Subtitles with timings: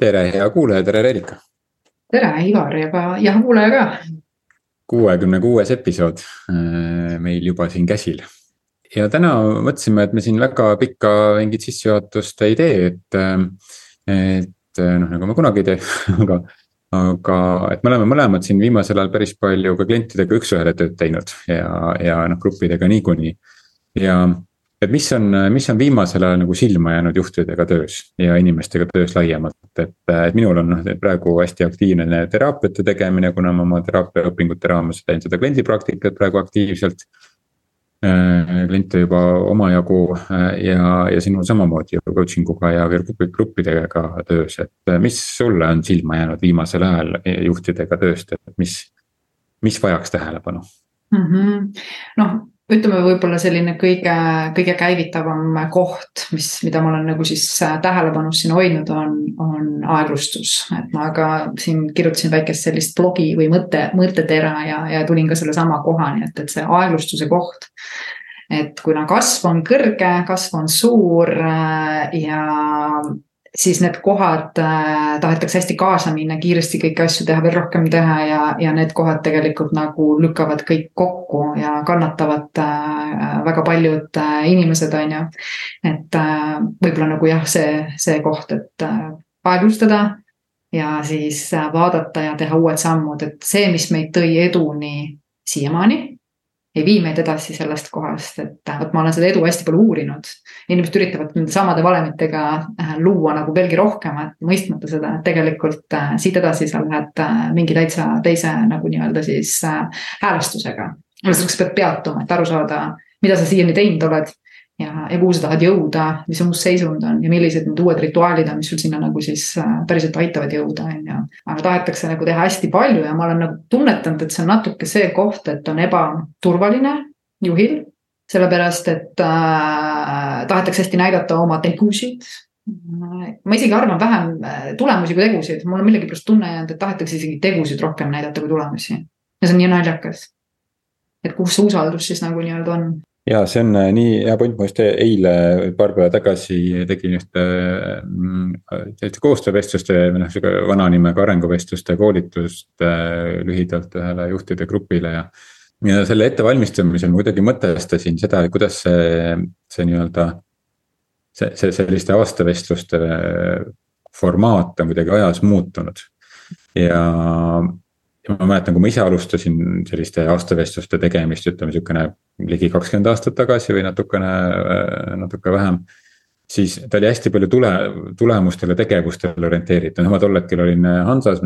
[0.00, 1.36] tere, hea kuulaja, tere Reelika.
[2.10, 3.84] tere, Ivar ja ja kuulaja ka.
[4.90, 8.22] kuuekümne kuues episood äh, meil juba siin käsil.
[8.96, 9.34] ja täna
[9.66, 13.44] mõtlesime, et me siin väga pikka mingit sissejuhatust ei tee, et, äh,
[14.08, 15.78] et äh, noh, nagu me kunagi ei tee
[16.24, 16.42] aga
[16.96, 17.36] aga
[17.70, 21.68] et me oleme mõlemad siin viimasel ajal päris palju ka klientidega üks-ühele tööd teinud ja,
[22.02, 23.36] ja noh, gruppidega niikuinii.
[24.00, 24.24] ja
[24.80, 29.14] et mis on, mis on viimasel ajal nagu silma jäänud juhtidega töös ja inimestega töös
[29.16, 34.70] laiemalt, et, et minul on noh, praegu hästi aktiivne teraapiate tegemine, kuna ma oma teraapiaõpingute
[34.72, 37.04] raames teen seda kliendipraktikat praegu aktiivselt.
[38.00, 44.56] Äh, kliente juba omajagu äh, ja, ja sinul samamoodi ju coaching uga ja gruppidega töös,
[44.62, 48.78] et mis sulle on silma jäänud viimasel ajal juhtidega tööst, et mis,
[49.60, 50.62] mis vajaks tähelepanu
[51.12, 51.26] mm?
[51.26, 51.68] -hmm.
[52.22, 52.32] noh
[52.70, 54.14] ütleme võib-olla selline kõige,
[54.56, 59.68] kõige käivitavam koht, mis, mida ma olen nagu siis äh, tähelepanus siin hoidnud, on, on
[59.98, 60.54] aeglustus.
[60.78, 61.28] et ma ka
[61.60, 66.44] siin kirjutasin väikest sellist blogi või mõtte, mõttetera ja, ja tulin ka sellesama kohani, et,
[66.44, 67.70] et see aeglustuse koht.
[68.50, 72.44] et kuna kasv on kõrge, kasv on suur äh, ja
[73.58, 78.18] siis need kohad äh, tahetakse hästi kaasa minna, kiiresti kõiki asju teha, veel rohkem teha
[78.26, 84.46] ja, ja need kohad tegelikult nagu lükkavad kõik kokku ja kannatavad äh, väga paljud äh,
[84.52, 85.24] inimesed, on ju.
[85.90, 89.10] et äh, võib-olla nagu jah, see, see koht, et äh,
[89.44, 90.02] aeglustada
[90.72, 94.94] ja siis äh, vaadata ja teha uued sammud, et see, mis meid tõi eduni
[95.50, 96.19] siiamaani
[96.74, 100.28] ei vii meid edasi sellest kohast, et vot ma olen seda edu hästi palju uurinud.
[100.70, 106.14] inimesed üritavad nende samade valemitega äh, luua nagu veelgi rohkemat, mõistmata seda, et tegelikult äh,
[106.22, 109.56] siit edasi sa lähed äh, mingi täitsa teise nagu nii-öelda siis
[110.22, 110.92] häälestusega.
[111.24, 112.84] selleks pead peatuma, et aru saada,
[113.22, 114.30] mida sa siiani teinud oled
[114.80, 118.00] ja, ja kuhu sa tahad jõuda, mis su uus seisund on ja millised need uued
[118.00, 121.22] rituaalid on, mis sul sinna nagu siis äh, päriselt aitavad jõuda, on ju.
[121.46, 124.88] aga tahetakse nagu teha hästi palju ja ma olen nagu tunnetanud, et see on natuke
[124.88, 126.94] see koht, et on ebaturvaline
[127.44, 127.80] juhil.
[128.30, 132.22] sellepärast, et äh, tahetakse hästi näidata oma tegusid
[133.44, 137.16] ma isegi arvan vähem äh, tulemusi kui tegusid, mul on millegipärast tunne jäänud, et tahetakse
[137.16, 138.94] isegi tegusid rohkem näidata kui tulemusi.
[139.42, 140.28] ja see on nii naljakas.
[141.24, 142.84] et kus see usaldus siis nagu nii-öelda on
[143.30, 145.32] ja see on äh, nii hea point, ma just eile
[145.78, 146.58] paar päeva tagasi
[146.88, 154.30] tegin ühte sellist mm, koostöövestluste või noh, sihuke vana nimega arenguvestluste koolitust äh, lühidalt ühele
[154.32, 155.24] juhtide grupile ja.
[155.86, 159.36] ja selle ettevalmistamisel ma kuidagi mõtestasin seda, kuidas see,
[159.70, 160.30] see nii-öelda.
[161.36, 162.98] see, see selliste aastavestluste
[164.16, 166.02] formaat on kuidagi ajas muutunud
[166.74, 167.04] ja
[168.28, 169.56] ja ma mäletan, kui ma ise alustasin
[169.88, 172.04] selliste aastavestluste tegemist, ütleme sihukene
[172.50, 174.30] ligi kakskümmend aastat tagasi või natukene,
[175.22, 175.82] natuke vähem.
[176.50, 177.70] siis ta oli hästi palju tule,
[178.18, 181.40] tulemustele, tegevustele orienteeritud, noh ma tol hetkel olin Hansas,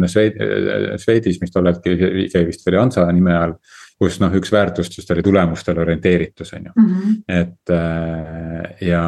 [1.04, 3.58] Swedis, mis tol hetkel ise vist oli Hansa nime all
[4.00, 7.14] kus noh, üks väärtustest oli tulemustele orienteeritus, on ju -hmm.
[7.28, 7.70] et
[8.80, 9.04] ja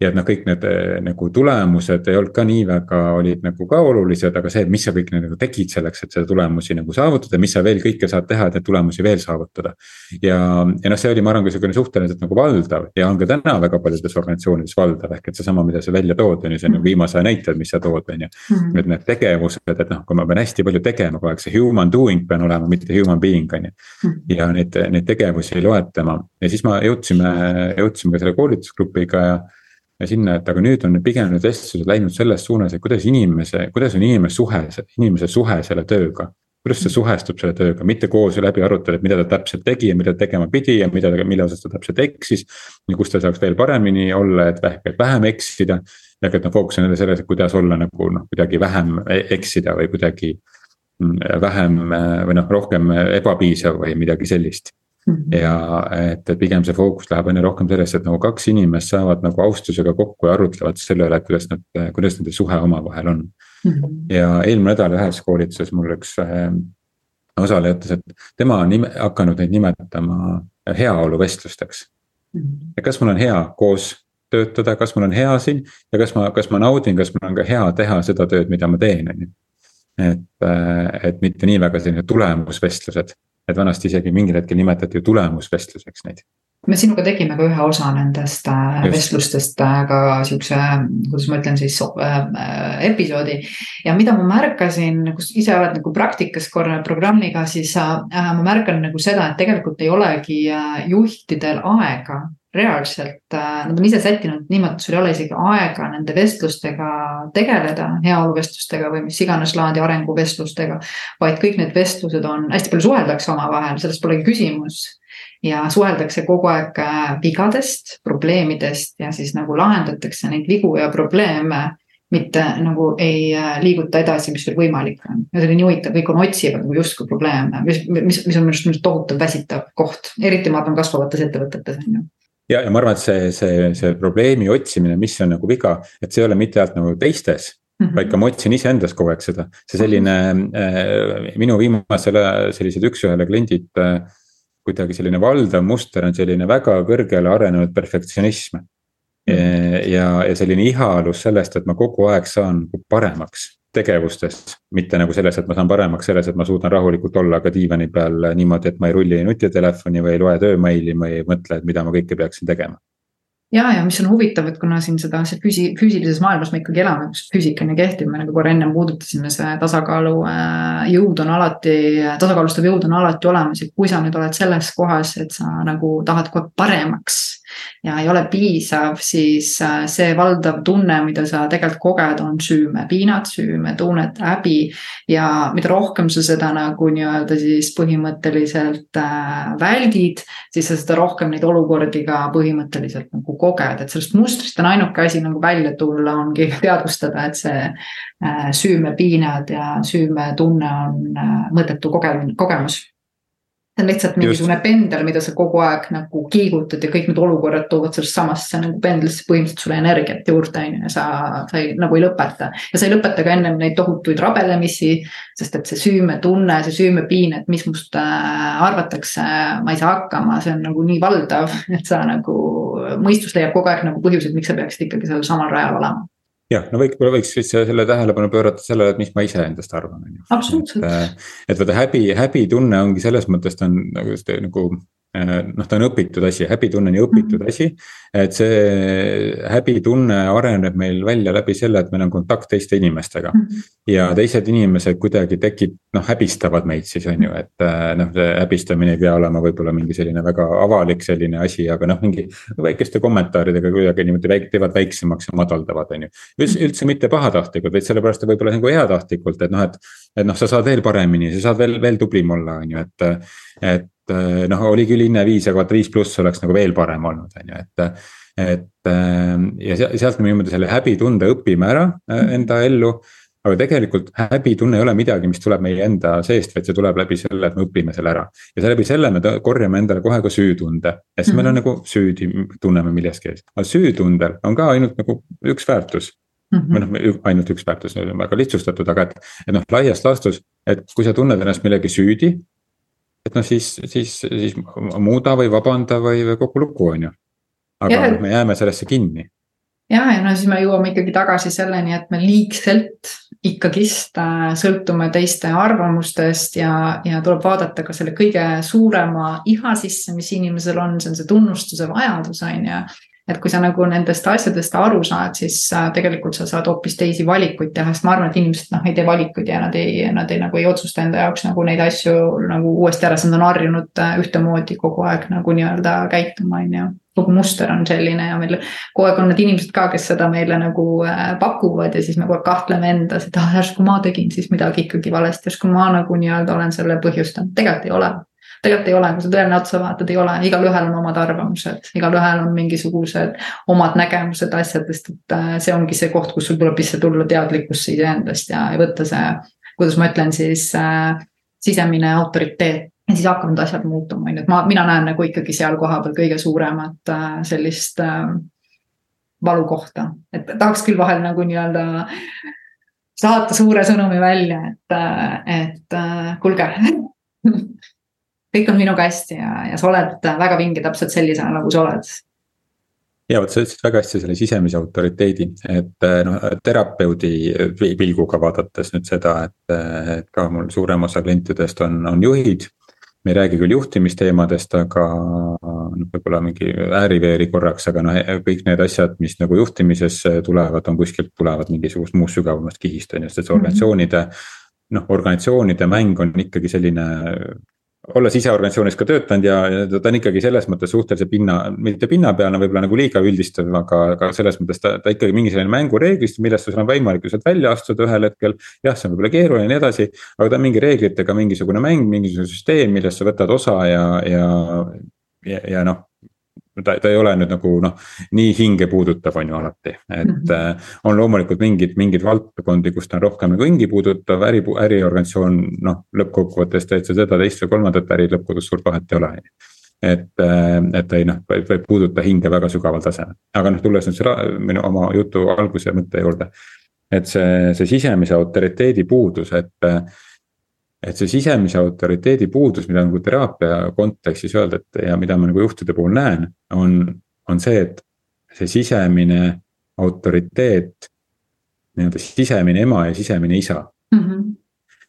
[0.00, 3.66] ja et noh, kõik need eh, nagu tulemused ei olnud ka nii väga, olid nagu
[3.68, 7.40] ka olulised, aga see, mis sa kõik nagu tegid selleks, et seda tulemusi nagu saavutada,
[7.40, 9.72] mis sa veel kõike saad teha, et neid tulemusi veel saavutada.
[10.20, 10.36] ja,
[10.84, 13.80] ja noh, see oli, ma arvan, sihukene suhteliselt nagu valdav ja on ka täna väga
[13.80, 16.84] paljudes organisatsioonides valdav, ehk et seesama, mida sa välja tood, on ju, see on nagu
[16.84, 18.32] viimase aja näited, mis sa tood, on ju.
[18.52, 18.78] Mhm.
[18.78, 21.90] et need tegevused, et noh, kui ma pean hästi palju tegema kogu aeg, see human
[21.92, 23.76] doing pean olema, mitte human being, on ju.
[24.04, 24.16] Mhm.
[24.36, 27.30] ja neid, neid tegevusi loetlema ja siis ma jõudsime,
[27.80, 29.36] jõudsime ka selle koolitusgrupiga ja
[30.00, 33.68] ja sinna, et aga nüüd on pigem need vestlused läinud selles suunas, et kuidas inimese,
[33.74, 34.64] kuidas on inimese suhe,
[34.98, 36.32] inimese suhe selle tööga.
[36.66, 39.94] kuidas see suhestub selle tööga, mitte koos läbi arutada, et mida ta täpselt tegi ja
[39.94, 42.42] mida ta tegema pidi ja mida ta, mille osas ta täpselt eksis.
[42.90, 45.78] ja kus ta saaks veel paremini olla, et vähk, vähem eksida.
[46.22, 49.26] ehk et noh, fookus on jälle selles, et kuidas olla nagu noh, kuidagi vähem e-,
[49.38, 50.32] eksida või kuidagi
[50.98, 51.78] mm, vähem
[52.26, 52.90] või noh, rohkem
[53.20, 54.74] ebapiisav või midagi sellist.
[55.30, 55.54] Ja
[55.94, 59.94] et, pigem see fookus läheb aina rohkem sellesse, et nagu kaks inimest saavad nagu austusega
[59.94, 61.62] kokku ja arutlevad selle üle, et kuidas nad,
[61.94, 63.72] kuidas nende suhe omavahel on mm.
[63.72, 63.92] -hmm.
[64.14, 66.48] ja eelmine nädal ühes koolituses mul üks äh,
[67.40, 70.42] osaleja ütles, et tema on nime, hakanud neid nimetama
[70.78, 71.86] heaoluvestlusteks
[72.32, 72.40] mm.
[72.40, 72.74] -hmm.
[72.76, 73.94] et kas mul on hea koos
[74.30, 75.62] töötada, kas mul on hea siin
[75.92, 78.66] ja kas ma, kas ma naudin, kas mul on ka hea teha seda tööd, mida
[78.66, 79.30] ma teen, on ju.
[79.98, 83.14] et, äh, et mitte nii väga sellised tulemusvestlused
[83.48, 86.24] et vanasti isegi mingil hetkel nimetati ju tulemusvestluseks neid.
[86.66, 88.94] me sinuga tegime ka ühe osa nendest äh, Just.
[88.96, 90.56] vestlustest äh, ka siukse,
[91.10, 92.16] kuidas ma ütlen siis äh,
[92.88, 93.36] episoodi.
[93.84, 98.82] ja mida ma märkasin, kus ise oled nagu praktikas korra programmiga, siis äh, ma märkan
[98.82, 100.40] nagu seda, et tegelikult ei olegi
[100.90, 102.24] juhtidel aega
[102.56, 106.90] reaalselt, äh, nad on ise sättinud niimoodi, et sul ei ole isegi aega nende vestlustega
[107.36, 110.78] tegeleda, heaoluvestlustega või mis iganes laadi arenguvestlustega.
[111.20, 114.84] vaid kõik need vestlused on, hästi palju suheldakse omavahel, sellest polegi küsimus.
[115.42, 121.76] ja suheldakse kogu aeg äh, vigadest, probleemidest ja siis nagu lahendatakse neid vigu ja probleeme
[122.10, 125.24] mitte nagu ei äh, liiguta edasi, mis veel võimalik on.
[125.32, 128.46] ja see oli nii huvitav, kõik on otsivad nagu justkui probleeme, mis, mis, mis on
[128.46, 132.04] minu arust tohutav väsitav koht, eriti ma arvan kasvavates ettevõtetes on ju
[132.48, 136.12] ja, ja ma arvan, et see, see, see probleemi otsimine, mis on nagu viga, et
[136.12, 137.96] see ei ole mitte ainult nagu teistes Mm -hmm.
[137.96, 140.12] vaid ka ma otsin iseendas kogu aeg seda, see selline
[140.56, 144.00] äh, minu viimasel ajal sellised üks-ühele kliendid äh,.
[144.64, 148.56] kuidagi selline valdav muster on selline väga kõrgele arenenud perfektsionism.
[149.26, 154.40] ja, ja selline ihalus sellest, et ma kogu aeg saan paremaks tegevustes,
[154.74, 157.88] mitte nagu selles, et ma saan paremaks selles, et ma suudan rahulikult olla ka diivani
[157.92, 161.68] peal niimoodi, et ma ei rulli nutitelefoni või ei loe töömeili või ei mõtle, et
[161.68, 162.78] mida ma kõike peaksin tegema.
[163.54, 167.06] Ja, ja mis on huvitav, et kuna siin seda, füsi-, füüsilises maailmas me ikkagi elame,
[167.12, 171.30] kus füüsika on ju kehtiv, me nagu korra ennem puudutasime, see tasakaalu äh, jõud on
[171.36, 171.76] alati,
[172.18, 175.92] tasakaalustav jõud on alati olemas ja kui sa nüüd oled selles kohas, et sa nagu
[176.08, 177.20] tahad kogu aeg paremaks
[177.84, 183.28] ja ei ole piisav, siis äh, see valdav tunne, mida sa tegelikult koged, on süümepiinad,
[183.30, 184.56] süümetunnet, häbi.
[185.08, 191.30] ja mida rohkem sa seda nagu nii-öelda siis põhimõtteliselt äh, väldid, siis sa seda rohkem
[191.34, 196.16] neid olukordi ka põhimõtteliselt nagu koged, et sellest mustrist on ainuke asi nagu välja tulla,
[196.24, 201.24] ongi teadvustada, et see äh, süümepiinad ja süümetunne on
[201.56, 202.82] mõttetu kogemine, kogemus
[203.76, 204.62] see on lihtsalt mingisugune Just.
[204.62, 208.80] pendel, mida sa kogu aeg nagu kiigutad ja kõik need olukorrad toovad sellest samasse nagu
[208.80, 211.04] pendlisse põhimõtteliselt sulle energiat juurde, on ju, ja sa,
[211.50, 212.48] sa ei, nagu ei lõpeta.
[212.72, 214.90] ja sa ei lõpeta ka ennem neid tohutuid rabelemisi,
[215.36, 219.28] sest et see süümetunne, see süümepiin, et mis must äh, arvatakse,
[219.62, 222.36] ma ei saa hakkama, see on nagu nii valdav, et sa nagu,
[223.04, 226.06] mõistus leiab kogu aeg nagu põhjuseid, miks sa peaksid ikkagi sellel samal rajal olema
[226.52, 230.02] jah, no võib-olla võiks siis selle tähelepanu pöörata sellele, et mis ma ise endast arvan,
[230.02, 230.26] on ju.
[230.36, 230.84] absoluutselt.
[231.48, 235.86] et, vaata häbi, häbitunne ongi selles mõttes ta on nagu, nagu Äh, noh, ta on
[235.88, 237.48] õpitud asi, häbitunne on ju õpitud -hmm.
[237.48, 237.74] asi.
[238.16, 243.32] et see häbitunne areneb meil välja läbi selle, et meil on kontakt teiste inimestega.
[243.34, 243.64] -hmm.
[243.86, 248.28] ja teised inimesed kuidagi tekib, noh häbistavad meid siis on ju, et äh, noh, see
[248.40, 252.28] häbistamine ei pea olema võib-olla mingi selline väga avalik selline asi, aga noh, mingi.
[252.62, 256.08] väikeste kommentaaridega kuidagi niimoodi väik, teevad väiksemaks ja madaldavad, on ju.
[256.40, 259.76] üldse, üldse mitte pahatahtlikult, vaid sellepärast võib-olla nagu heatahtlikult, et noh, et.
[260.16, 263.28] et noh, sa saad veel paremini, sa saad veel, veel tublim olla, on ju, et,
[263.60, 267.36] et noh, oli küll hinne viis, aga vaata viis pluss oleks nagu veel parem olnud,
[267.36, 268.08] on ju, et.
[268.36, 272.98] et eh, ja sealt me niimoodi selle häbitunde õpime ära eh, enda ellu.
[273.46, 277.14] aga tegelikult häbitunne ei ole midagi, mis tuleb meie enda seest, vaid see tuleb läbi
[277.20, 278.26] selle, et me õpime selle ära.
[278.56, 281.36] ja läbi selle me korjame endale kohe ka süütunde ja siis mm -hmm.
[281.36, 281.64] meil on mhm.
[281.64, 282.30] nagu süüdi,
[282.60, 283.46] tunneme milleski eest.
[283.56, 286.12] aga süütundel on ka ainult nagu üks väärtus
[286.54, 286.74] Mm -hmm.
[286.74, 289.14] või noh, ainult üks väärtus, väga lihtsustatud, aga et,
[289.48, 292.38] et noh, laias laastus, et kui sa tunned ennast millegi süüdi,
[293.26, 297.14] et noh, siis, siis, siis muuda või vabanda või, või kogu lugu, on ju.
[297.86, 299.26] aga ja, me jääme sellesse kinni.
[299.90, 303.14] ja, ja no siis me jõuame ikkagi tagasi selleni, et me liigselt
[303.46, 310.14] ikkagist äh, sõltume teiste arvamustest ja, ja tuleb vaadata ka selle kõige suurema iha sisse,
[310.16, 312.80] mis inimesel on, see on see tunnustuse vajadus, on ju
[313.28, 317.26] et kui sa nagu nendest asjadest aru saad, siis äh, tegelikult sa saad hoopis teisi
[317.26, 320.30] valikuid teha, sest ma arvan, et inimesed noh, ei tee valikuid ja nad ei, nad
[320.30, 322.14] ei nagu ei otsusta enda jaoks nagu neid asju
[322.46, 326.78] nagu uuesti ära, sest nad on harjunud äh, ühtemoodi kogu aeg nagu nii-öelda käituma, on
[326.78, 326.92] ju.
[327.16, 328.58] Kogu muster on selline ja meil
[328.92, 332.28] kogu aeg on need inimesed ka, kes seda meile nagu äh, pakuvad ja siis me
[332.28, 335.88] kogu aeg kahtleme endas, et ah, järsku ma tegin siis midagi ikkagi valesti, järsku ma
[335.96, 338.14] nagu nii-öelda olen selle põhjustanud, tegelikult ei ole
[338.66, 342.42] tegelikult ei ole, kui sa tõele otsa vaatad, ei ole, igalühel on omad arvamused, igalühel
[342.44, 343.38] on mingisugused
[343.72, 347.94] omad nägemused asjadest, et äh, see ongi see koht, kus sul tuleb lihtsalt tulla teadlikkusse
[347.94, 349.30] iseendast ja, võtta see,
[349.78, 351.16] kuidas ma ütlen siis äh,
[351.62, 352.92] sisemine autoriteet.
[353.06, 356.10] Ja siis hakkavad asjad muutuma, on ju, et ma, mina näen nagu ikkagi seal kohapeal
[356.16, 358.34] kõige suuremat äh, sellist äh,
[359.46, 361.84] valukohta, et tahaks küll vahel nagu nii-öelda
[363.20, 366.68] saata suure sõnumi välja, et, äh, et äh, kuulge
[368.56, 372.08] kõik on minuga hästi ja, ja sa oled väga vinge täpselt sellisena, nagu sa oled
[373.30, 377.32] ja vot sa ütlesid väga hästi selle sisemise autoriteedi, et noh, terapeudi
[377.98, 379.76] pilguga vaadates nüüd seda, et,
[380.20, 382.68] et ka mul suurem osa klientidest on, on juhid.
[383.26, 388.82] me ei räägi küll juhtimisteemadest, aga noh, võib-olla mingi ääri-veeri korraks, aga noh, kõik need
[388.84, 393.48] asjad, mis nagu juhtimises tulevad, on kuskilt tulevad mingisugust muust sügavamast kihist on ju, sest
[393.48, 393.56] mhm.
[393.56, 394.26] organisatsioonide.
[394.94, 397.06] noh, organisatsioonide mäng on ikkagi selline
[398.14, 402.08] olles ise organisatsioonis ka töötanud ja, ja ta on ikkagi selles mõttes suhtelise pinna, mitte
[402.10, 406.40] pinnapealne, võib-olla nagu liiga üldistav, aga, aga selles mõttes ta, ta ikkagi mingi selline mängureeglist,
[406.44, 408.56] millest sul on võimalik ju sealt välja astuda ühel hetkel.
[408.86, 410.08] jah, see on võib-olla keeruline ja nii edasi,
[410.38, 414.50] aga ta on mingi reeglitega mingisugune mäng, mingisugune süsteem, millest sa võtad osa ja, ja,
[415.46, 416.04] ja, ja noh
[416.84, 417.94] ta, ta ei ole nüüd nagu noh,
[418.36, 420.90] nii hinge puudutav on ju alati, et mm -hmm.
[421.04, 426.04] on loomulikult mingid, mingeid valdkondi, kus ta on rohkem nagu hingi puudutav, äri, äriorganisatsioon noh,
[426.16, 429.32] lõppkokkuvõttes teed sa seda, teist või kolmandat äri, lõppkokkuvõttes suurt vahet ei ole,
[430.02, 434.16] et, äh, et ei noh, võib puuduta hinge väga sügaval tasemel, aga noh, tulles nüüd
[434.16, 436.50] selle minu oma jutu alguse mõtte juurde.
[437.10, 439.84] et see, see sisemise autoriteedi puudus, et
[441.06, 445.62] et see sisemise autoriteedi puudus, mida nagu teraapia kontekstis öelda, et ja mida ma nagu
[445.62, 446.98] juhtide puhul näen, on,
[447.48, 448.02] on see, et
[448.56, 449.60] see sisemine
[450.02, 451.12] autoriteet.
[451.96, 453.78] nii-öelda sisemine ema ja sisemine isa
[454.12, 454.18] mm.
[454.20, 454.56] -hmm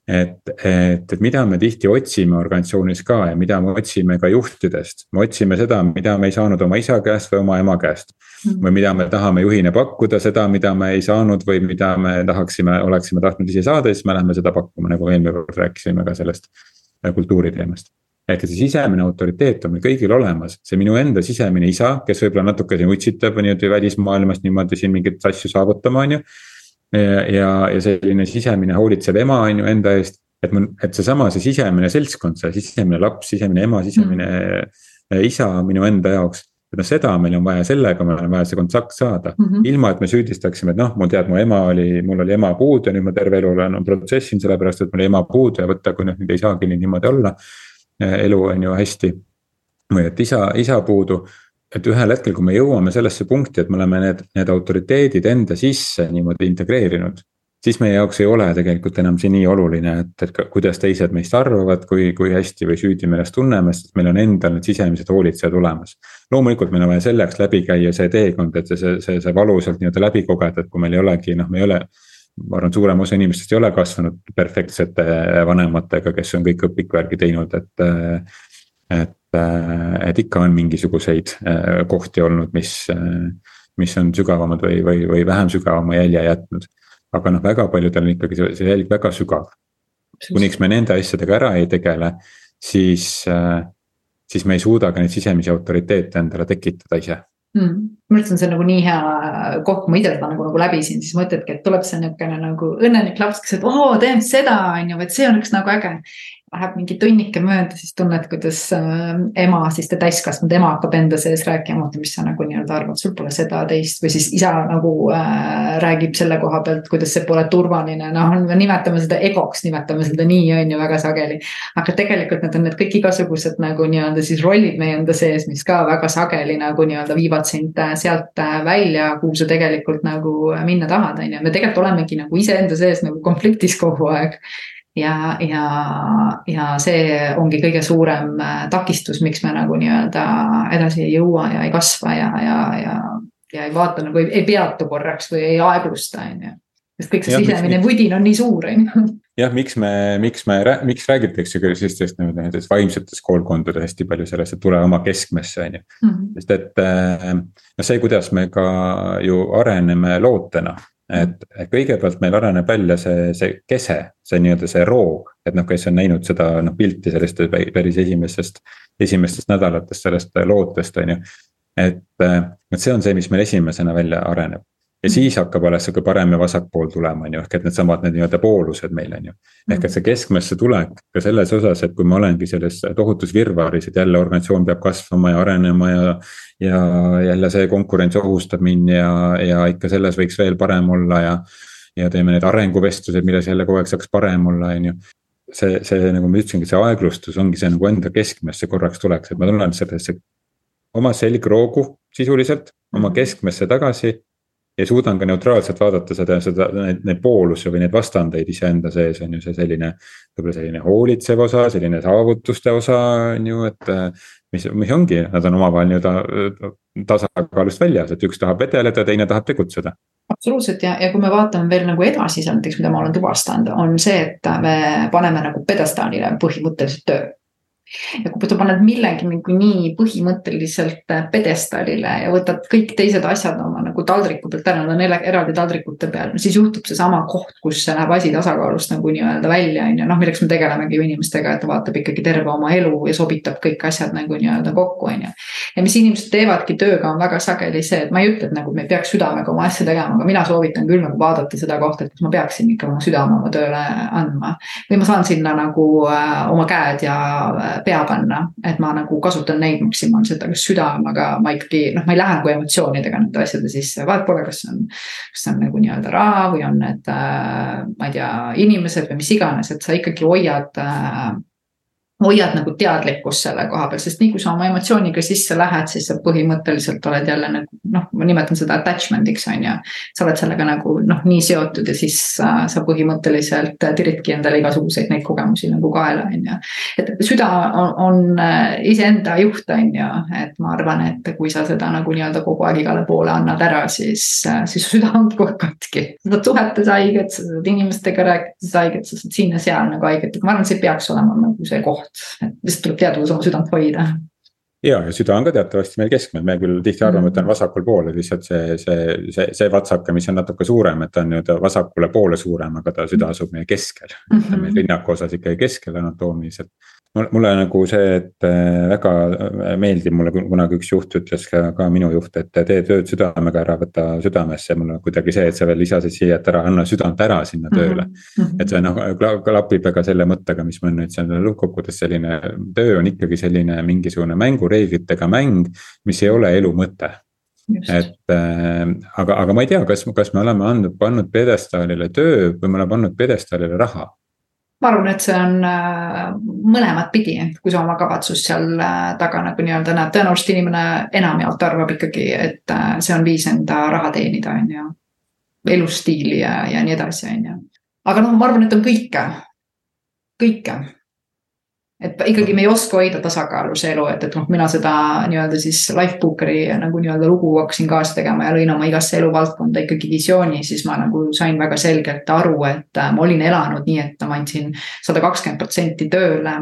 [0.07, 5.07] et, et, et mida me tihti otsime organisatsioonis ka ja mida me otsime ka juhtidest,
[5.11, 8.15] me otsime seda, mida me ei saanud oma isa käest või oma ema käest.
[8.45, 8.63] Mhm.
[8.63, 12.81] või mida me tahame juhina pakkuda, seda, mida me ei saanud või mida me tahaksime,
[12.85, 16.49] oleksime tahtnud ise saada, siis me läheme seda pakkuma, nagu eelmine kord rääkisime ka sellest
[17.05, 17.93] äh, kultuuri teemast
[18.27, 22.49] ehk see sisemine autoriteet on meil kõigil olemas, see minu enda sisemine isa, kes võib-olla
[22.49, 26.19] natuke siin utsitab niimoodi välismaailmast niimoodi siin mingeid asju saavutama, on ju
[26.91, 30.21] ja, ja, ja selline sisemine hoolitsev ema on ju enda eest.
[30.43, 35.23] et mul, et seesama, see sisemine seltskond, see sisemine laps, sisemine ema, sisemine mm.
[35.25, 36.43] isa minu enda jaoks.
[36.67, 39.67] Et noh, seda meil on vaja, sellega meil on vaja see kontakt saada mm, -hmm.
[39.71, 42.89] ilma et me süüdistaksime, et noh, mul tead, mu ema oli, mul oli ema puudu
[42.89, 45.95] ja nüüd ma terve elu olen protsessinud sellepärast, et mul oli ema puudu ja võtta,
[45.95, 47.35] kui noh, nüüd ei saagi nii niimoodi olla.
[47.99, 49.07] elu on ju hästi,
[49.93, 51.23] või et isa, isa puudu
[51.75, 55.57] et ühel hetkel, kui me jõuame sellesse punkti, et me oleme need, need autoriteedid enda
[55.59, 57.23] sisse niimoodi integreerinud.
[57.63, 61.33] Siis meie jaoks ei ole tegelikult enam see nii oluline, et, et kuidas teised meist
[61.37, 65.09] arvavad, kui, kui hästi või süüdi me ennast tunneme, sest meil on endal need sisemised
[65.11, 65.97] hoolitsejad olemas.
[66.31, 69.81] loomulikult meil on vaja selleks läbi käia see teekond, et see, see, see, see valusalt
[69.81, 71.81] nii-öelda läbi kogeda, et kui meil ei olegi, noh, me ei ole
[72.45, 75.05] ma arvan, suurem osa inimestest ei ole kasvanud perfektsete
[75.49, 77.87] vanematega, kes on kõik õpikvärgi teinud, et.
[79.01, 81.33] et et ikka on mingisuguseid
[81.91, 82.71] kohti olnud, mis,
[83.77, 86.67] mis on sügavamad või, või, või vähem sügavama jälje jätnud.
[87.15, 89.47] Aga noh, väga paljudel on ikkagi see, see jälg väga sügav.
[90.33, 92.13] kuniks me nende asjadega ära ei tegele,
[92.57, 93.07] siis,
[94.31, 97.19] siis me ei suuda ka neid sisemisi autoriteete endale tekitada ise.
[97.57, 97.83] Mm..
[98.11, 98.97] arust on see nagu nii hea
[99.65, 102.73] koht, kui ma ise seda nagu, nagu läbisin, siis mõtledki, et tuleb see niisugune nagu
[102.75, 105.93] õnnelik laps, kes, et oo, teen seda, on ju, et see oleks nagu äge
[106.47, 111.17] läheb mingi tunnike mööda, siis tunned, kuidas äh, ema, siis ta täiskasvanud ema hakkab enda
[111.19, 114.91] sees rääkima, mis sa nagu nii-öelda arvad, sul pole seda, teist või siis isa nagu
[115.11, 120.07] äh, räägib selle koha pealt, kuidas see pole turvaline, noh, me nimetame seda egoks, nimetame
[120.07, 121.41] seda nii, on ju, väga sageli.
[121.83, 125.67] aga tegelikult need on need kõik igasugused nagu nii-öelda siis rollid meie enda sees, mis
[125.67, 130.55] ka väga sageli nagu nii-öelda viivad sind äh, sealt äh, välja, kuhu sa tegelikult nagu
[130.63, 134.39] minna tahad, on ju, me tegelikult olemegi nagu iseenda sees nagu konfliktis kogu aeg
[134.97, 135.63] ja, ja,
[136.47, 140.23] ja see ongi kõige suurem äh, takistus, miks me nagu nii-öelda
[140.77, 142.95] edasi ei jõua ja ei kasva ja, ja, ja,
[143.53, 146.57] ja ei vaata nagu ei, ei peatu korraks või ei aeglusta, on ju.
[147.01, 149.05] sest kõik see sisemine vudin on nii suur, on ju
[149.37, 154.25] jah, miks me, miks me, miks räägitakse küll sellistest nagu näiteks vaimsetes koolkondades hästi palju
[154.29, 155.85] sellest, et tule oma keskmesse, on ju.
[156.03, 156.27] Mhm.
[156.39, 156.85] sest et
[157.37, 158.67] noh, see, kuidas me ka
[159.25, 160.77] ju areneme lootena
[161.13, 163.97] et kõigepealt meil areneb välja see, see kese,
[164.27, 167.39] see nii-öelda see roog, et noh, kes on näinud seda noh pilti sellest
[167.73, 168.59] päris esimesest,
[168.99, 171.19] esimestest nädalatest sellest lootest, on ju.
[171.79, 174.65] et, et see on see, mis meil esimesena välja areneb
[175.03, 178.15] ja siis hakkab alles sihuke parem ja vasakpool tulema, on ju, ehk et needsamad need
[178.17, 179.33] nii-öelda poolused meil on ju.
[179.71, 183.87] ehk et see keskmesse tulek ka selles osas, et kui ma olengi selles tohutus virvarris,
[183.87, 186.15] et jälle organisatsioon peab kasvama ja arenema ja.
[186.59, 186.81] ja
[187.27, 189.11] jälle see konkurents ohustab mind ja,
[189.43, 191.37] ja ikka selles võiks veel parem olla ja.
[191.97, 194.97] ja teeme need arenguvestlused, milles jälle kogu aeg saaks parem olla, on ju
[195.53, 199.39] see, see nagu ma ütlesingi, see aeglustus ongi see nagu enda keskmesse korraks tuleks, et
[199.39, 200.17] ma tulen sellesse
[200.97, 201.85] oma selgroogu
[202.17, 203.15] sisuliselt, oma mhm.
[203.19, 204.15] keskmesse tagasi
[204.77, 209.21] ja suudan ka neutraalselt vaadata seda, seda, neid, neid poolusi või neid vastandeid iseenda sees
[209.25, 209.93] on ju see selline.
[210.37, 212.97] võib-olla selline hoolitsev osa, selline saavutuste osa
[213.37, 213.89] on ju, et
[214.53, 216.13] mis, mis ongi, nad on omavahel nii-öelda
[217.07, 219.95] tasakaalust väljas, et üks tahab vedeleda, teine tahab tegutseda
[220.27, 223.95] absoluutselt ja, ja kui me vaatame veel nagu edasi näiteks, mida ma olen tuvastanud, on
[224.01, 224.77] see, et me
[225.11, 227.21] paneme nagu pjedestaalile põhimõtteliselt töö
[228.23, 233.81] ja kui sa paned millegi nagu nii põhimõtteliselt pjedestaalile ja võtad kõik teised asjad oma
[233.85, 238.11] nagu taldriku pealt ära, nad on eraldi taldrikute peal, siis juhtub seesama koht, kus läheb
[238.17, 241.69] asi tasakaalust nagu nii-öelda välja, on ju, noh, milleks me tegelemegi ju inimestega, et ta
[241.69, 245.33] vaatab ikkagi terve oma elu ja sobitab kõik asjad nagu nii-öelda kokku, on ju.
[245.77, 248.73] ja mis inimesed teevadki tööga, on väga sageli see, et ma ei ütle, et nagu
[248.75, 252.05] me ei peaks südamega oma asja tegema, aga mina soovitan küll nagu vaadata seda kohta,
[252.07, 253.83] et kas ma peaksin ikka oma südame oma tööle
[254.21, 254.55] andma.
[254.89, 257.17] või ma saan sinna nagu äh, oma käed ja
[257.47, 262.15] äh, pea panna, et ma nagu kasutan neid maksimaalselt, aga südamega ma ikkagi noh, ma
[262.15, 264.85] ei lähe nagu emotsioonidega nende asjade sisse, vahet pole, kas on.
[265.33, 268.31] kas on nagu nii-öelda raha või on need äh,, ma ei tea,
[268.65, 271.37] inimesed või mis iganes, et sa ikkagi hoiad äh,
[272.23, 276.07] hoiad nagu teadlikkust selle koha peal, sest nii kui sa oma emotsiooniga sisse lähed, siis
[276.09, 279.75] sa põhimõtteliselt oled jälle nagu noh, ma nimetan seda attachment'iks on ju.
[280.17, 285.11] sa oled sellega nagu noh, nii seotud ja siis äh, sa põhimõtteliselt tiridki endale igasuguseid
[285.13, 286.57] neid kogemusi nagu kaela on ju.
[287.03, 287.49] et süda
[287.83, 290.09] on, on äh, iseenda juht on ju,
[290.41, 293.83] et ma arvan, et kui sa seda nagu nii-öelda kogu aeg igale poole annad ära,
[293.91, 296.05] siis, äh, siis süda ongi aeg katki.
[296.23, 300.49] sa saad suhetes haiget, sa saad inimestega rääkides haiget, sa saad siin-seal nagu haiget, aga
[300.49, 302.06] ma arvan, et see peaks olema nagu see koht,
[302.41, 304.07] et lihtsalt tuleb teadvus oma südant hoida
[304.83, 307.51] ja, ja süda on ka teatavasti meil keskmel, me küll tihti arvame, et on mhm.
[307.53, 311.23] vasakul pool, et lihtsalt see, see, see, see vatsake, mis on natuke suurem, et ta
[311.23, 314.39] on nii-öelda vasakule poole suurem, aga ta süda asub meie keskel mm.
[314.39, 314.61] -hmm.
[314.61, 316.71] meil rinnaku osas ikkagi keskel anatoomiliselt
[317.31, 321.87] mulle nagu see, et äh, väga äh, meeldib, mulle kunagi üks juht ütles ka, ka
[321.93, 325.67] minu juht, et tee tööd südamega, ära võta südamesse, mul on kuidagi see, et sa
[325.69, 328.17] veel lisasid siia, et ära anna südant ära sinna tööle mm.
[328.37, 328.61] -hmm.
[328.61, 328.99] et see noh
[329.45, 332.41] klapib väga selle mõttega, mis mul nüüd seal lõppkokkuvõttes selline
[332.75, 335.71] töö on ikkagi selline mingisugune mängureeglitega mäng,
[336.05, 337.13] mis ei ole elu mõte.
[337.67, 337.89] Just.
[337.91, 338.87] et äh,
[339.19, 342.79] aga, aga ma ei tea, kas, kas me oleme andnud, pannud pjedestaalile töö või me
[342.79, 344.05] oleme pannud pjedestaalile raha
[344.81, 346.27] ma arvan, et see on äh,
[346.69, 350.83] mõlemat pidi, kui sa oma kavatsust seal äh, taga nagu nii-öelda näed, tõenäoliselt inimene
[351.17, 354.85] enamjaolt arvab ikkagi, et äh, see on viis enda raha teenida, on ju.
[355.67, 357.57] elustiili ja, ja nii edasi, on ju.
[358.05, 359.25] aga noh, ma arvan, et on kõike,
[360.43, 360.77] kõike
[362.03, 364.93] et ikkagi me ei oska hoida tasakaalus elu, et, et noh, mina seda
[365.31, 370.09] nii-öelda siis Lifebookeri nagu nii-öelda lugu hakkasin kaasa tegema ja lõin oma igasse eluvaldkonda ikkagi
[370.11, 374.37] visiooni, siis ma nagu sain väga selgelt aru, et ma olin elanud nii, et ma
[374.37, 374.69] andsin
[375.05, 376.59] sada kakskümmend protsenti tööle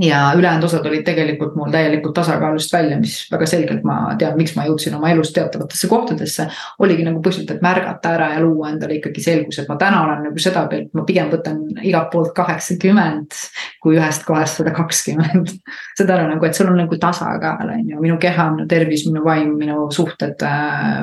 [0.00, 4.54] ja ülejäänud osad olid tegelikult mul täielikult tasakaalust välja, mis väga selgelt ma tean, miks
[4.56, 6.46] ma jõudsin oma elus teatavatesse kohtadesse.
[6.78, 10.24] oligi nagu põhjust, et märgata ära ja luua endale ikkagi selgus, et ma täna olen
[10.28, 13.36] nagu seda pealt, ma pigem võtan igalt poolt kaheksakümmend.
[13.82, 15.52] kui ühest kohast sada kakskümmend.
[15.98, 19.24] saad aru nagu, et sul on nagu tasakaal on ju, minu keha, minu tervis, minu
[19.24, 20.40] vaim, minu suhted,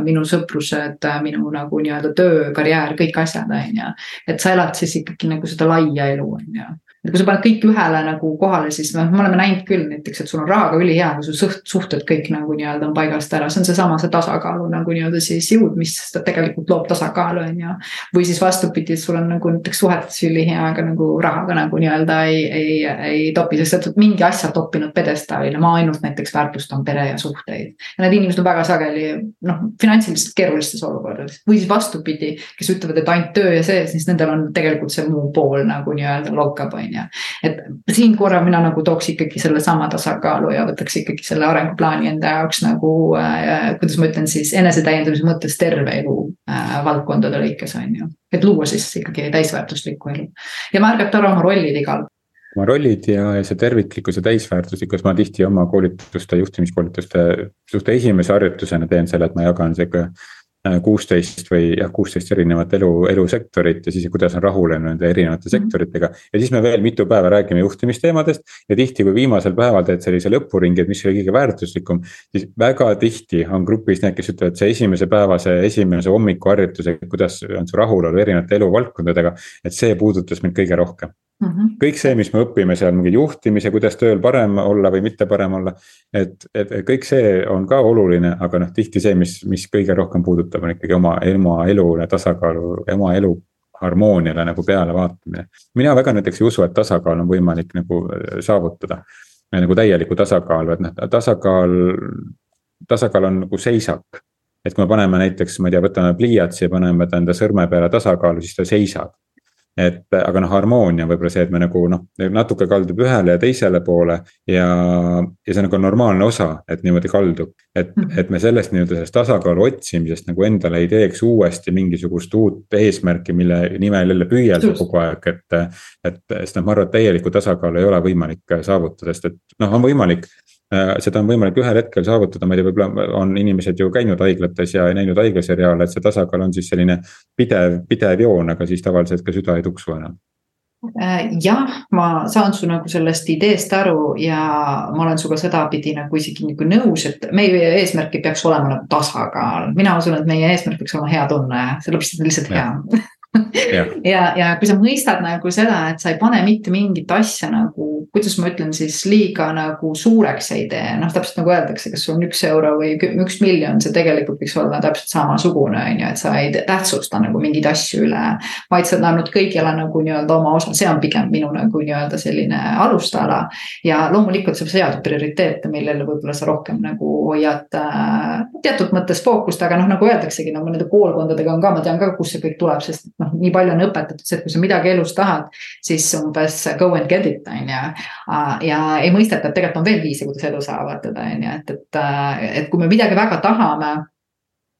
[0.03, 3.95] minu sõprused, minu nagu nii-öelda töö, karjäär, kõik asjad on ju.
[4.27, 7.43] et sa elad siis ikkagi nagu seda laia elu on ju et kui sa paned
[7.45, 10.75] kõik ühele nagu kohale, siis noh, me oleme näinud küll näiteks, et sul on rahaga
[10.81, 14.11] ülihea, aga su suht-, suhted kõik nagu nii-öelda on paigast ära, see on seesama, see
[14.11, 17.75] tasakaalu nagu nii-öelda siis jõud, mis tegelikult loob tasakaalu, on ju.
[18.17, 22.19] või siis vastupidi, et sul on nagu näiteks suhetes ülihea, aga nagu rahaga nagu nii-öelda
[22.27, 22.75] ei, ei,
[23.13, 27.15] ei topi, sest sa oled mingi asja toppinud pjedestaalile, ma ainult näiteks väärtustan pere ja
[27.21, 27.79] suhteid.
[27.95, 29.07] ja need inimesed on väga sageli
[29.47, 34.07] noh, finantsiliselt keerulistes olukordades või siis vastupidi, kes ütlevad, et ainult töö ja see, siis
[34.11, 37.05] nendel on tegelikult see muu pool nagu nii-öelda lokkab, on ju on ju.
[37.43, 42.35] et siin korra mina nagu tooks ikkagi sellesama tasakaalu ja võtaks ikkagi selle arenguplaani enda
[42.39, 46.15] jaoks nagu äh,, kuidas ma ütlen siis enesetäiendamise mõttes terve elu
[46.49, 48.13] äh, valdkondade lõikes on ju.
[48.33, 50.29] et luua siis ikkagi täisväärtuslikku elu
[50.73, 52.07] ja märgata ära oma rollid igal
[52.55, 57.25] oma rollid ja, ja see terviklikkus ja täisväärtuslikkus, ma tihti oma koolituste, juhtimiskoolituste
[57.69, 60.38] suhte esimese harjutusena teen selle, et ma jagan sihuke Äh,
[60.83, 65.53] kuusteist või jah, kuusteist erinevat elu, elusektorit ja siis kuidas on rahule nende erinevate mhm.
[65.55, 66.09] sektoritega.
[66.33, 70.31] ja siis me veel mitu päeva räägime juhtimisteemadest ja tihti, kui viimasel päeval teed sellise
[70.33, 72.03] lõpuringi, et mis oli kõige väärtuslikum.
[72.35, 77.07] siis väga tihti on grupis need, kes ütlevad, see esimese päeva, see esimese hommikuharjutus, et
[77.07, 79.35] kuidas on su rahulolu erinevate eluvaldkondadega.
[79.63, 81.67] et see puudutas mind kõige rohkem Mm -hmm.
[81.83, 85.53] kõik see, mis me õpime seal mingi juhtimise, kuidas tööl parem olla või mitte parem
[85.53, 85.73] olla.
[86.13, 90.23] et, et kõik see on ka oluline, aga noh, tihti see, mis, mis kõige rohkem
[90.23, 93.31] puudutab, on ikkagi oma, oma elule tasakaalu, oma elu
[93.81, 95.45] harmooniale nagu pealevaatamine.
[95.75, 99.03] mina väga näiteks ei usu, et tasakaal on võimalik nagu äh, saavutada.
[99.51, 101.69] nagu täielikku tasakaalu, et noh, tasakaal,
[102.87, 104.21] tasakaal on nagu seisak
[104.65, 107.67] et kui me paneme näiteks, ma ei tea, võtame pliiatsi ja paneme ta enda sõrme
[107.69, 109.15] peale tasakaalu, siis ta seisab
[109.79, 113.41] et aga noh, harmoonia on võib-olla see, et me nagu noh, natuke kaldub ühele ja
[113.41, 117.53] teisele poole ja, ja see on nagu normaalne osa, et niimoodi kaldub.
[117.75, 118.17] et, mhm.
[118.19, 123.33] et me sellest nii-öelda sellest tasakaalu otsimisest nagu endale ei teeks uuesti mingisugust uut eesmärki,
[123.33, 125.59] mille nimel jälle püüelda kogu aeg, et.
[126.05, 129.73] et sest noh, ma arvan, et täielikku tasakaalu ei ole võimalik saavutada, sest et noh,
[129.75, 130.27] on võimalik
[130.69, 134.75] seda on võimalik ühel hetkel saavutada, ma ei tea, võib-olla on inimesed ju käinud haiglates
[134.75, 136.99] ja näinud haiglaseriaale, et see tasakaal on siis selline
[137.37, 140.19] pidev, pidev joon, aga siis tavaliselt ka süda ei tuksu enam.
[141.01, 144.37] Äh, jah, ma saan su nagu sellest ideest aru ja
[144.93, 148.87] ma olen sinuga sedapidi nagu isegi nagu nõus, et meie eesmärk ei peaks olema nagu
[148.89, 149.73] tasakaal.
[149.75, 152.69] mina usun, et meie eesmärk peaks olema hea tunne, sellepärast et lihtsalt hea
[153.73, 157.49] ja, ja, ja kui sa mõistad nagu seda, et sa ei pane mitte mingit asja
[157.51, 162.05] nagu, kuidas ma ütlen siis liiga nagu suureks ei tee, noh, täpselt nagu öeldakse, kas
[162.05, 166.09] sul on üks euro või üks miljon, see tegelikult võiks olla täpselt samasugune, on ju,
[166.09, 168.23] et sa ei tähtsusta nagu mingeid asju üle.
[168.71, 172.17] vaid sa oled andnud kõigile nagu nii-öelda oma osa, see on pigem minu nagu nii-öelda
[172.17, 173.43] selline alustala.
[173.85, 179.61] ja loomulikult sa sead prioriteete, millele võib-olla sa rohkem nagu hoiad äh, teatud mõttes fookust,
[179.61, 182.57] aga noh, nagu öeldaksegi nagu nende koolkondadega on ka, ma tean ka, kust see kõik
[182.57, 185.49] tuleb, sest noh, nii palju on õpetatud, et kui sa midagi elus tahad,
[185.85, 187.81] siis umbes go and get it, on ju.
[188.67, 191.99] ja ei mõisteta, et tegelikult on veel viise, kuidas edu saavutada, on ju, et, et,
[192.63, 193.93] et kui me midagi väga tahame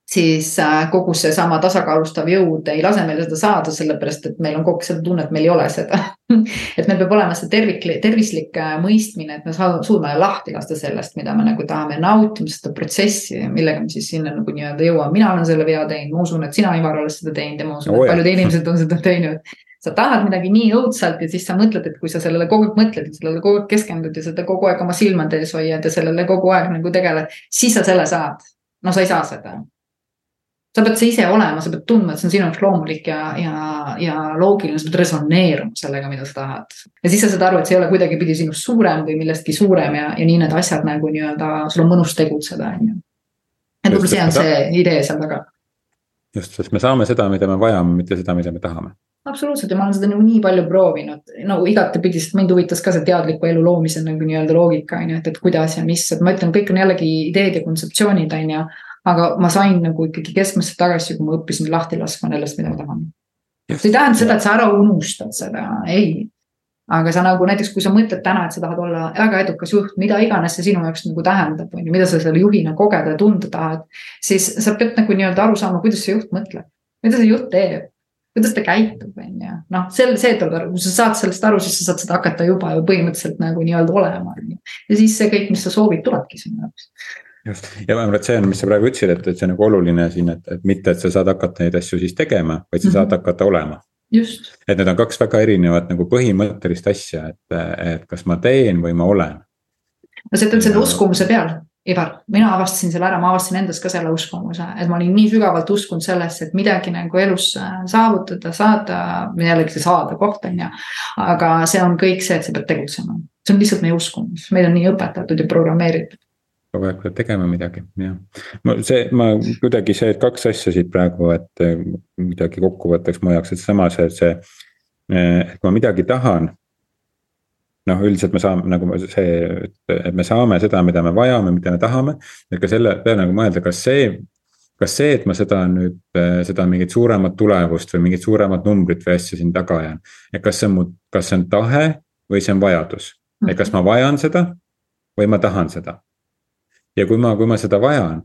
[0.09, 4.63] siis äh, kogu seesama tasakaalustav jõud ei lase meil seda saada, sellepärast et meil on
[4.65, 5.99] kogu aeg seda tunne, et meil ei ole seda
[6.79, 11.13] et meil peab olema see tervik, tervislik äh, mõistmine, et me suudame lahti lasta sellest,
[11.19, 15.13] mida me nagu tahame, nautima seda protsessi, millega me siis sinna nagu nii-öelda jõuame.
[15.19, 17.79] mina olen selle vea teinud, ma usun, et sina, Ivar, oled seda teinud ja ma
[17.79, 21.45] usun oh,, et paljud inimesed on seda teinud sa tahad midagi nii õudselt ja siis
[21.47, 24.25] sa mõtled, et kui sa sellele kogu aeg mõtled ja sellele kogu aeg keskendud ja
[24.25, 27.85] seda kogu aeg oma silmade ees hoiad ja sellele kogu aeg nagu tegeled, siis sa
[27.87, 28.41] selle saad.
[28.83, 29.61] no sa ei saa seda
[30.75, 33.19] sa pead see ise olema, sa pead tundma, et see on sinu jaoks loomulik ja,
[33.41, 33.53] ja,
[34.03, 36.77] ja loogiline, sa pead resoneeruma sellega, mida sa tahad.
[37.03, 39.97] ja siis sa saad aru, et see ei ole kuidagipidi sinust suurem või millestki suurem
[39.97, 42.97] ja, ja nii need asjad nagu nii-öelda, sul on mõnus tegutseda, on ju.
[43.83, 45.43] et võib-olla see on see idee seal taga.
[46.37, 48.93] just, sest me saame seda, mida me vajame, mitte seda, mida me tahame
[49.29, 52.93] absoluutselt ja ma olen seda nagu nii palju proovinud, no igatepidi, sest mind huvitas ka
[52.95, 56.23] see teadliku elu loomise nagu nii-öelda loogika on ju, et, et kuidas ja mis, et
[56.25, 58.63] ma ütlen, kõik on jällegi ideed ja kontseptsioonid on ju
[59.09, 62.81] aga ma sain nagu ikkagi keskmesse tagasi, kui ma õppisin lahti laskma sellest, mida ma
[62.81, 63.05] tahan.
[63.75, 66.27] see ei tähenda seda, et sa ära unustad seda, ei.
[66.89, 69.93] aga sa nagu näiteks, kui sa mõtled täna, et sa tahad olla väga edukas juht,
[70.01, 73.19] mida iganes see sinu jaoks nagu tähendab, on ju, mida sa selle juhina kogeda ja
[73.19, 73.85] tunda tahad.
[74.25, 76.65] siis sa pead nagu nii-öelda aru saama, kuidas see juht mõtleb,
[77.05, 77.89] mida see juht teeb
[78.39, 81.57] kuidas ta käitub, on ju, noh, sel, see tuleb aru, kui sa saad sellest aru,
[81.63, 84.59] siis sa saad seda hakata juba ju põhimõtteliselt nagu nii-öelda olema, on ju.
[84.91, 86.91] ja siis see kõik, mis sa soovid, tulebki sinu jaoks
[87.45, 89.53] just, ja ma arvan, et see on, mis sa praegu ütlesid, et, et see on
[89.55, 92.81] nagu oluline siin, et, et mitte, et sa saad hakata neid asju siis tegema, vaid
[92.81, 92.97] sa mm -hmm.
[92.97, 93.81] saad hakata olema.
[94.67, 97.57] et need on kaks väga erinevat nagu põhimõttelist asja, et,
[97.93, 99.39] et kas ma teen või ma olen.
[100.31, 101.49] no see ütleb selle uskumuse peal,
[101.89, 105.29] Ivar, mina avastasin selle ära, ma avastasin endas ka selle uskumuse, et ma olin nii
[105.29, 108.97] sügavalt uskunud sellesse, et midagi nagu elus saavutada, saada,
[109.37, 110.67] jällegi see saada koht on ju.
[111.17, 113.15] aga see on kõik see, et sa pead tegutsema,
[113.47, 116.19] see on lihtsalt meie uskumus, meid on nii õpetatud ja programmeeritud
[116.73, 118.15] kogu aeg peab tegema midagi, jah.
[118.67, 121.77] ma see, ma kuidagi see kaks asja siit praegu, et eh,
[122.21, 124.33] midagi kokkuvõtteks mu jaoks, et seesama see, see.
[125.09, 126.51] Eh, et kui ma midagi tahan.
[127.89, 129.37] noh, üldiselt me saame nagu see,
[129.89, 132.13] et me saame seda, mida me vajame, mida me tahame.
[132.51, 134.11] et ka selle peale nagu mõelda, kas see,
[134.77, 139.01] kas see, et ma seda nüüd, eh, seda mingit suuremat tulemust või mingit suuremat numbrit
[139.07, 139.97] või asja siin taga ajan.
[140.33, 141.87] et kas see on mu, kas see on tahe
[142.29, 143.15] või see on vajadus,
[143.47, 144.45] et kas ma vajan seda
[145.17, 145.97] või ma tahan seda
[146.99, 148.21] ja kui ma, kui ma seda vajan.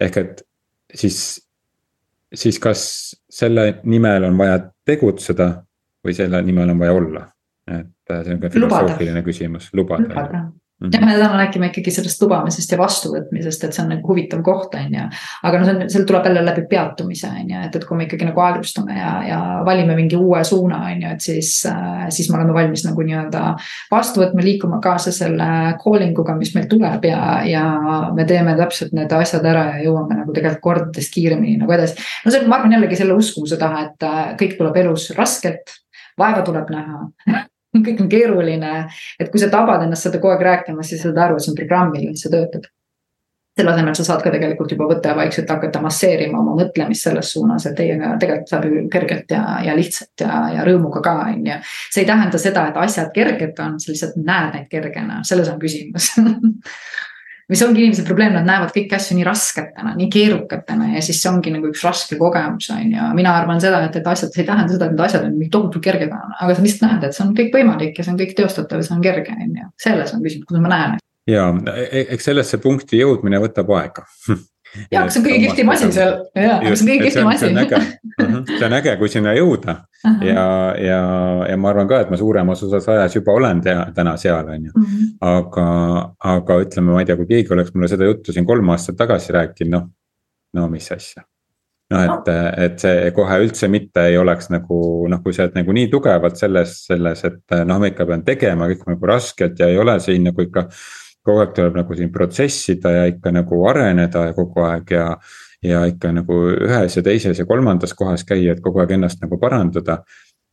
[0.00, 0.42] ehk et
[0.94, 1.18] siis,
[2.34, 2.80] siis kas
[3.30, 5.48] selle nimel on vaja tegutseda
[6.04, 7.22] või selle nimel on vaja olla,
[7.70, 10.42] et äh, see on ka filosoofiline küsimus, lubada, lubada.
[10.92, 14.74] Ja me täna räägime ikkagi sellest lubamisest ja vastuvõtmisest, et see on nagu huvitav koht,
[14.78, 15.06] on ju.
[15.42, 18.06] aga no see on, seal tuleb jälle läbi peatumise, on ju, et, et kui me
[18.08, 22.30] ikkagi nagu aeglustame ja, ja valime mingi uue suuna, on ju, et siis äh,, siis
[22.30, 23.44] me oleme valmis nagu nii-öelda
[23.92, 25.48] vastu võtma, liikuma kaasa selle
[25.82, 27.64] calling uga, mis meil tuleb ja, ja
[28.14, 31.98] me teeme täpselt need asjad ära ja jõuame nagu tegelikult kordades kiiremini nagu edasi.
[32.24, 35.76] no see on, ma arvan jällegi selle uskumuse taha, et äh, kõik tuleb elus raskelt,
[36.20, 37.02] vaeva tuleb näha
[37.86, 38.72] kõik on keeruline,
[39.20, 41.52] et kui sa tabad ennast seda kogu aeg rääkima, siis sa saad aru, et see
[41.52, 42.70] on programm, see töötab.
[43.54, 47.28] selle asemel sa saad ka tegelikult juba võtta ja vaikselt hakata masseerima oma mõtlemist selles
[47.30, 51.46] suunas, et teiega tegelikult saab ju kergelt ja, ja lihtsalt ja, ja rõõmuga ka, on
[51.46, 51.60] ju.
[51.94, 55.62] see ei tähenda seda, et asjad kerged on, sa lihtsalt näed neid kergena, selles on
[55.62, 56.10] küsimus
[57.52, 61.30] mis ongi inimese probleem, nad näevad kõiki asju nii rasketena, nii keerukatena ja siis see
[61.30, 63.08] ongi nagu üks raske kogemus, on ju.
[63.18, 65.50] mina arvan seda, et, et asjad, see ei tähenda seda, et need asjad on nii
[65.52, 68.34] tohutult kerged, aga sa lihtsalt näed, et see on kõik võimalik ja see on kõik
[68.38, 69.68] teostatav ja see on kerge, on ju.
[69.84, 70.98] selles on küsimus, kuidas ma näen.
[71.30, 71.46] ja
[71.84, 74.08] e-, eks sellesse punkti jõudmine võtab aega
[74.90, 77.52] ja, aga see on kõige kihvtim asi seal, jaa, aga see on kõige kihvtim asi.
[78.14, 80.20] Mhm, see on äge, kui sinna jõuda uh -huh.
[80.22, 80.44] ja,
[80.78, 80.98] ja,
[81.50, 84.68] ja ma arvan ka, et ma suuremas osas ajas juba olen tea, täna seal, on
[84.68, 84.72] ju.
[84.76, 85.04] Mhm.
[85.20, 85.66] aga,
[86.18, 89.32] aga ütleme, ma ei tea, kui keegi oleks mulle seda juttu siin kolm aastat tagasi
[89.34, 89.88] rääkinud, noh,
[90.54, 91.24] no mis asja
[91.92, 92.30] noh, et,
[92.66, 94.78] et see kohe üldse mitte ei oleks nagu
[95.10, 98.68] noh, kui sa oled nagu nii tugevalt selles, selles, et noh, ma ikka pean tegema
[98.70, 100.68] kõik nagu raskelt ja ei ole siin nagu ikka.
[101.24, 105.08] Kogu aeg tuleb nagu siin protsessida ja ikka nagu areneda ja kogu aeg ja.
[105.64, 109.38] ja ikka nagu ühes ja teises ja kolmandas kohas käia, et kogu aeg ennast nagu
[109.40, 110.02] parandada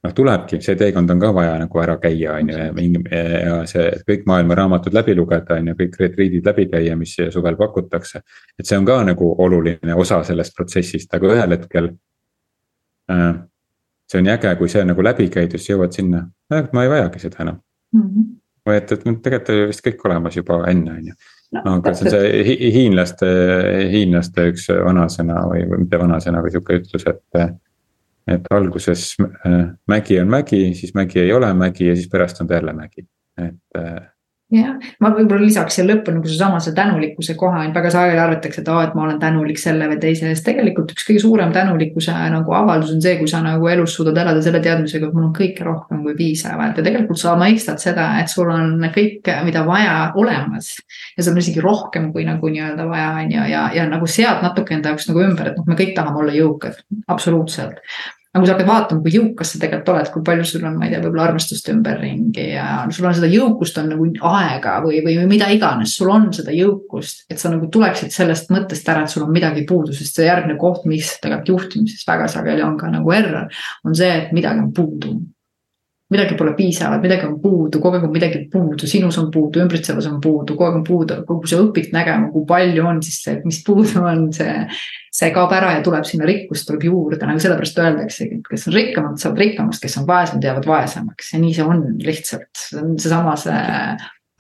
[0.01, 4.25] noh, tulebki, see teekond on ka vaja nagu ära käia, on ju, ja see kõik
[4.29, 8.23] maailma raamatud läbi lugeda, on ju, kõik retriidid läbi käia, mis suvel pakutakse.
[8.57, 11.91] et see on ka nagu oluline osa sellest protsessist, aga ühel hetkel
[13.12, 13.34] äh,.
[14.10, 17.27] see on nii äge, kui see nagu läbi käidud, siis jõuad sinna, ma ei vajagi
[17.27, 17.62] seda enam
[17.93, 18.01] mm.
[18.01, 18.40] -hmm.
[18.67, 21.17] Või et, et tegelikult oli vist kõik olemas juba enne, on ju.
[21.62, 23.34] aga see on see hiinlaste,
[23.91, 27.60] hiinlaste üks vanasõna või, või mitte vanasõna, vaid sihuke ütlus, et
[28.30, 32.47] et alguses äh, mägi on mägi, siis mägi ei ole mägi ja siis pärast on
[32.47, 33.08] ta jälle mägi,
[33.41, 33.97] et äh,
[34.52, 38.62] jah, ma võib-olla lisaks siia lõppu nagu seesama see tänulikkuse koha, et väga sageli arvatakse,
[38.64, 40.44] et aa, et ma olen tänulik selle või teise eest.
[40.48, 44.44] tegelikult üks kõige suurem tänulikkuse nagu avaldus on see, kui sa nagu elus suudad elada
[44.44, 48.32] selle teadmisega, et mul on kõike rohkem kui piisavalt ja tegelikult sa mõistad seda, et
[48.32, 50.74] sul on kõik, mida vaja, olemas.
[51.18, 54.44] ja sul on isegi rohkem kui nagu nii-öelda vaja, on ju, ja, ja nagu sead
[54.44, 57.80] natuke enda jaoks nagu ümber, et noh, me kõik tahame olla jõukad, absoluutselt
[58.32, 60.88] aga kui sa hakkad vaatama, kui jõukas sa tegelikult oled, kui palju sul on, ma
[60.88, 65.28] ei tea, võib-olla armastust ümberringi ja sul on seda jõukust on nagu aega või, või
[65.28, 67.26] mida iganes, sul on seda jõukust.
[67.30, 70.56] et sa nagu tuleksid sellest mõttest ära, et sul on midagi puudu, sest see järgmine
[70.62, 73.52] koht, mis tegelikult juhtimises väga sageli on ka nagu error,
[73.84, 75.17] on see, et midagi on puudu
[76.12, 80.10] midagi pole piisavalt, midagi on puudu, kogu aeg on midagi puudu, sinus on puudu, ümbritsevas
[80.10, 83.38] on puudu, kogu aeg on puudu, kui sa õpid nägema, kui palju on siis see,
[83.47, 84.56] mis puudu on, see.
[85.12, 88.76] see kaob ära ja tuleb sinna rikkust tuleb juurde, nagu sellepärast öeldaksegi, et kes on
[88.78, 91.34] rikkamad, saavad rikkamaks, kes on vaesemad, jäävad vaesemaks.
[91.34, 93.60] Ja nii see on lihtsalt, see on seesama see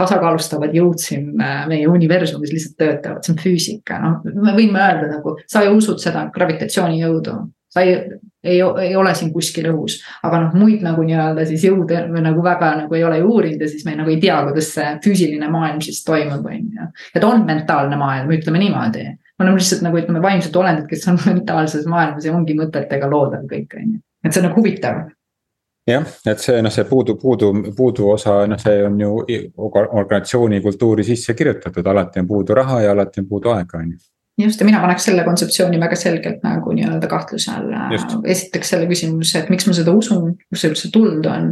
[0.01, 5.09] tasakaalustavad jõud siin äh, meie universumis lihtsalt töötavad, see on füüsika, noh, me võime öelda
[5.11, 7.35] nagu, sa ju usud seda gravitatsioonijõudu
[7.73, 7.95] sa ei,
[8.43, 12.73] ei, ei ole siin kuskil õhus, aga noh, muid nagu nii-öelda siis jõude nagu väga
[12.83, 15.79] nagu ei ole ju uurinud ja siis me nagu ei tea, kuidas see füüsiline maailm
[15.83, 16.89] siis toimub, on ju.
[17.15, 19.07] et on mentaalne maailm, ütleme niimoodi.
[19.07, 23.47] me oleme lihtsalt nagu ütleme vaimsed olendid, kes on mentaalses maailmas ja ongi mõtetega loodav
[23.49, 24.05] kõik, on ju.
[24.25, 25.03] et see on nagu huvitav
[25.87, 29.13] jah, et see noh, see puudu, puudu, puudu osa, noh, see on ju
[29.57, 34.01] organisatsiooni kultuuri sisse kirjutatud, alati on puudu raha ja alati on puudu aega, on ju
[34.45, 37.87] just ja mina paneks selle kontseptsiooni väga selgelt nagu nii-öelda kahtluse alla.
[38.25, 41.51] esiteks selle küsimuse, et miks ma seda usun, kust see üldse tulnud on.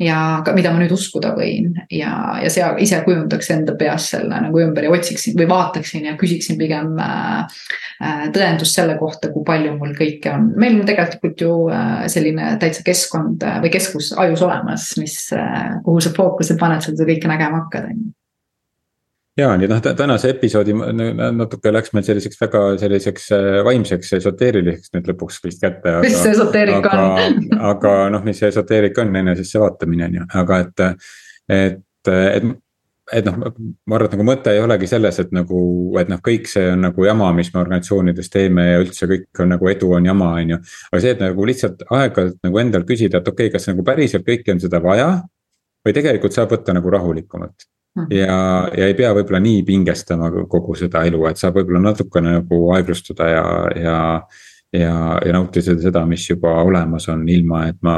[0.00, 4.40] ja ka, mida ma nüüd uskuda võin ja, ja seal ise kujundaks enda peas selle
[4.46, 7.58] nagu ümber ja otsiksin või vaataksin ja küsiksin pigem äh,
[8.00, 10.52] äh, tõendust selle kohta, kui palju mul kõike on.
[10.60, 15.76] meil on tegelikult ju äh, selline täitsa keskkond äh, või keskus ajus olemas, mis äh,,
[15.84, 18.08] kuhu sa fookuse paned, seda kõike nägema hakkad, on ju
[19.40, 25.12] ja nii noh, tänase episoodi natuke läks meil selliseks väga selliseks äh, vaimseks esoteeriliseks nüüd
[25.12, 25.98] lõpuks vist kätte.
[26.04, 30.64] mis see esoteerika on aga noh, mis see esoteerika on, enesesse vaatamine on ju, aga
[30.66, 30.84] et,
[31.60, 32.52] et, et
[33.10, 35.60] et noh, ma arvan, et nagu mõte ei olegi selles, et nagu,
[36.00, 39.50] et noh, kõik see on nagu jama, mis me organisatsioonides teeme ja üldse kõik on
[39.54, 40.60] nagu edu on jama, on ju.
[40.92, 44.26] aga see, et nagu lihtsalt aeg-ajalt nagu endal küsida, et okei okay,, kas nagu päriselt
[44.26, 45.10] kõike on seda vaja.
[45.80, 47.66] või tegelikult saab võtta nagu rahulikumalt.
[48.10, 48.36] Ja,
[48.76, 53.28] ja ei pea võib-olla nii pingestama kogu seda elu, et saab võib-olla natukene nagu aeglustada
[53.28, 53.44] ja,
[53.76, 53.96] ja.
[54.72, 54.94] ja,
[55.26, 57.96] ja nautida seda, mis juba olemas on, ilma et ma,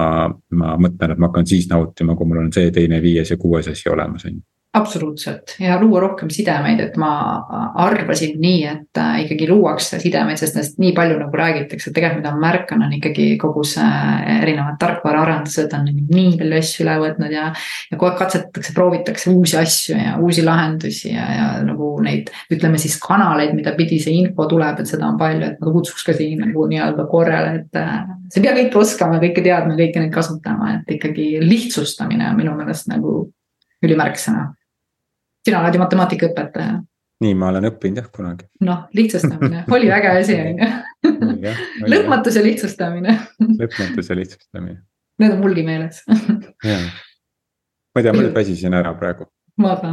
[0.57, 3.69] ma mõtlen, et ma hakkan siis nautima, kui mul on see, teine, viies ja kuues
[3.69, 7.11] asi olemas, on ju absoluutselt ja luua rohkem sidemeid, et ma
[7.85, 12.33] arvasin nii, et äh, ikkagi luuakse sidemeid, sest nendest nii palju nagu räägitakse, tegelikult mida
[12.33, 13.89] ma märkan, on ikkagi kogu see
[14.39, 17.51] erinevad tarkvaraarendused on nii palju asju üle võtnud ja.
[17.91, 22.81] ja kogu aeg katsetatakse, proovitakse uusi asju ja uusi lahendusi ja, ja nagu neid, ütleme
[22.81, 26.17] siis kanaleid, mida pidi see info tuleb, et seda on palju, et ma kutsuks ka
[26.17, 27.77] siin nagu nii-öelda korrale, et.
[27.77, 32.41] Äh, sa ei pea kõike oskama, kõike teadma, kõike neid kasutama, et ikkagi lihtsustamine on
[32.41, 33.27] minu meelest nagu
[33.85, 34.49] ülimärksõna
[35.45, 36.81] sina oled ju matemaatikaõpetaja.
[37.23, 38.49] nii, ma olen õppinud jah kunagi.
[38.67, 39.65] noh, lihtsustamine.
[39.77, 41.53] Oli väga asi on ju.
[41.93, 43.19] lõpmatus ja lihtsustamine.
[43.61, 44.81] Lõpmatus ja lihtsustamine.
[45.23, 46.03] Need on mulgi meeles.
[47.93, 49.29] Ma ei tea, ma nüüd väsisin ära praegu.
[49.61, 49.91] Ma ka.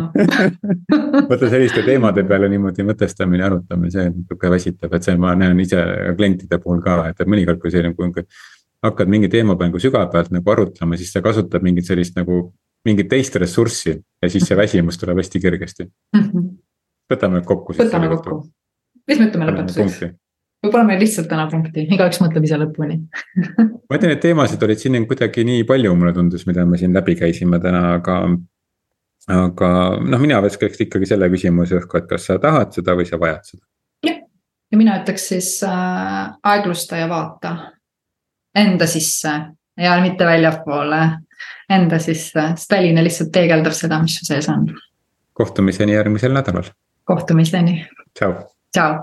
[1.29, 5.83] Vaata selliste teemade peale niimoodi mõtestamine, arutamine, see natuke väsitab, et see ma näen ise
[6.15, 8.07] klientide puhul ka, et mõnikord, kui see nagu
[8.85, 12.45] hakkad mingi teema peal nagu sügapealt nagu arutlema, siis sa kasutad mingit sellist nagu
[12.87, 16.23] mingit teist ressurssi ja siis see väsimus tuleb hästi kergesti mm.
[16.23, 16.49] -hmm.
[17.13, 17.75] võtame kokku.
[17.79, 18.41] võtame kokku,
[19.07, 20.13] mis me ütleme lõpetuseks?
[20.63, 22.99] või paneme lihtsalt täna punkti, igaüks mõtleb ise lõpuni
[23.89, 27.15] ma ütlen, et teemasid olid siin kuidagi nii palju, mulle tundus, mida me siin läbi
[27.19, 28.21] käisime täna, aga.
[29.27, 33.19] aga noh, mina viskaks ikkagi selle küsimuse õhku, et kas sa tahad seda või sa
[33.19, 33.65] vajad seda.
[34.07, 34.21] jah,
[34.71, 37.55] ja mina ütleks siis äh, aeglusta ja vaata
[38.55, 39.31] enda sisse
[39.79, 41.01] ja mitte väljapoole
[41.69, 44.67] enda sisse, sest väline lihtsalt peegeldab seda, mis su sees on.
[45.33, 46.71] kohtumiseni järgmisel nädalal.
[47.03, 47.85] kohtumiseni.
[48.13, 48.33] tšau.
[48.73, 48.99] tšau.